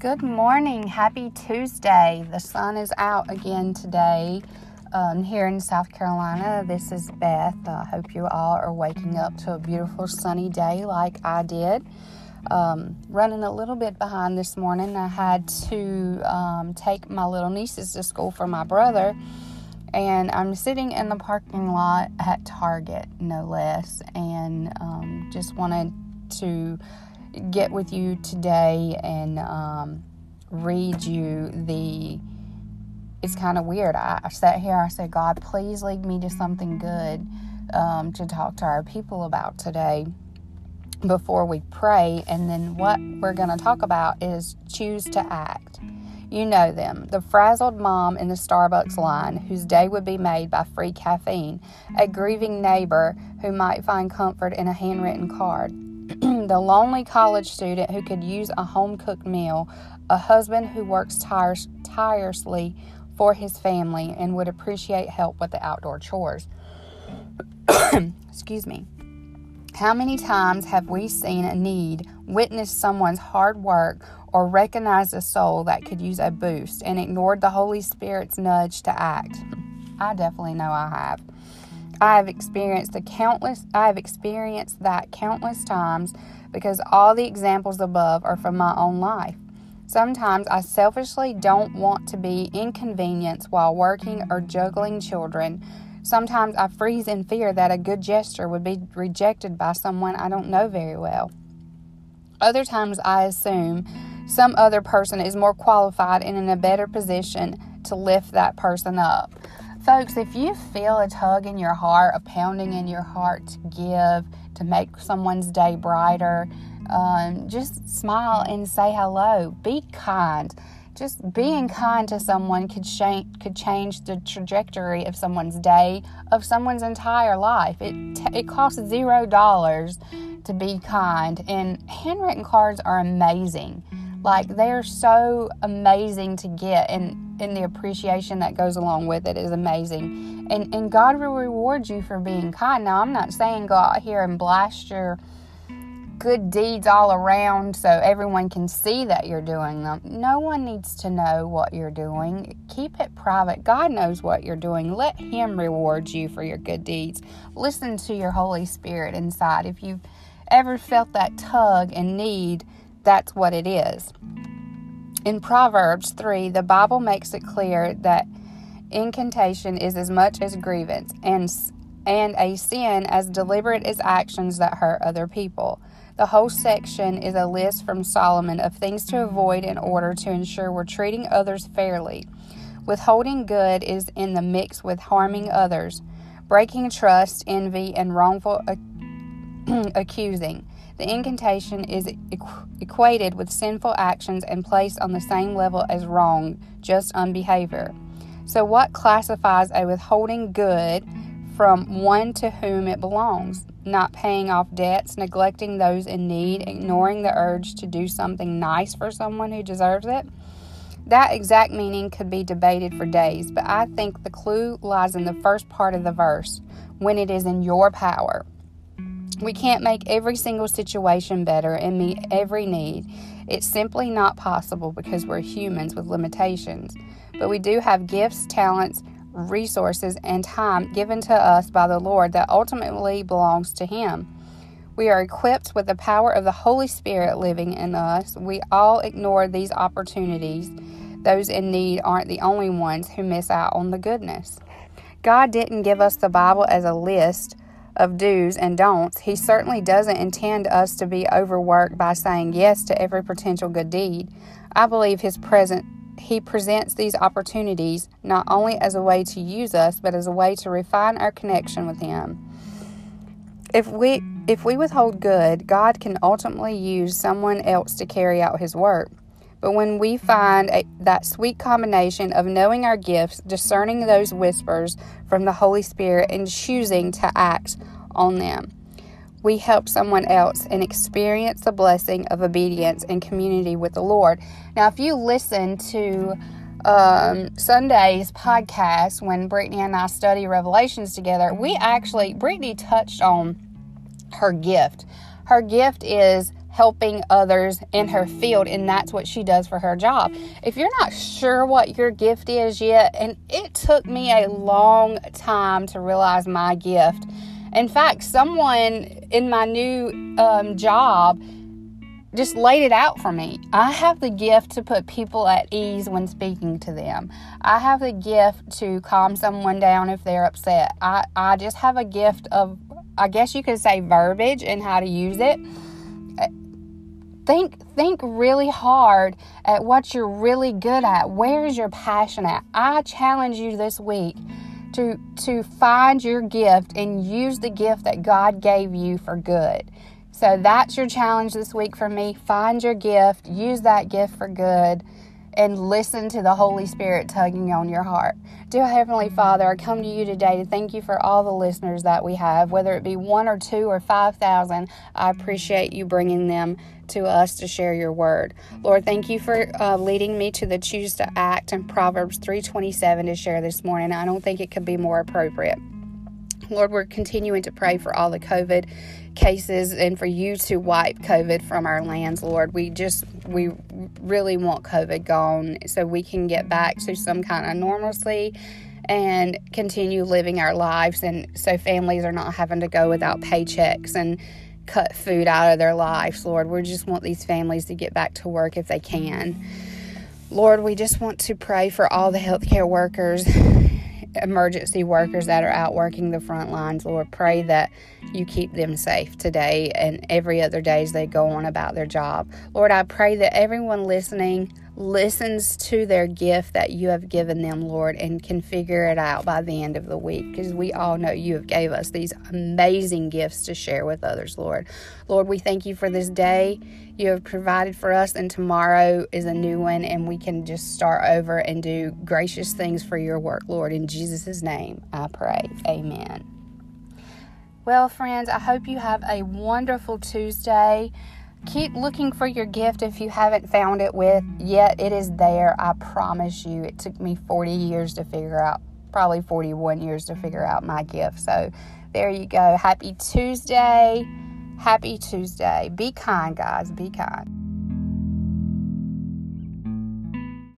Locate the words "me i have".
313.32-314.20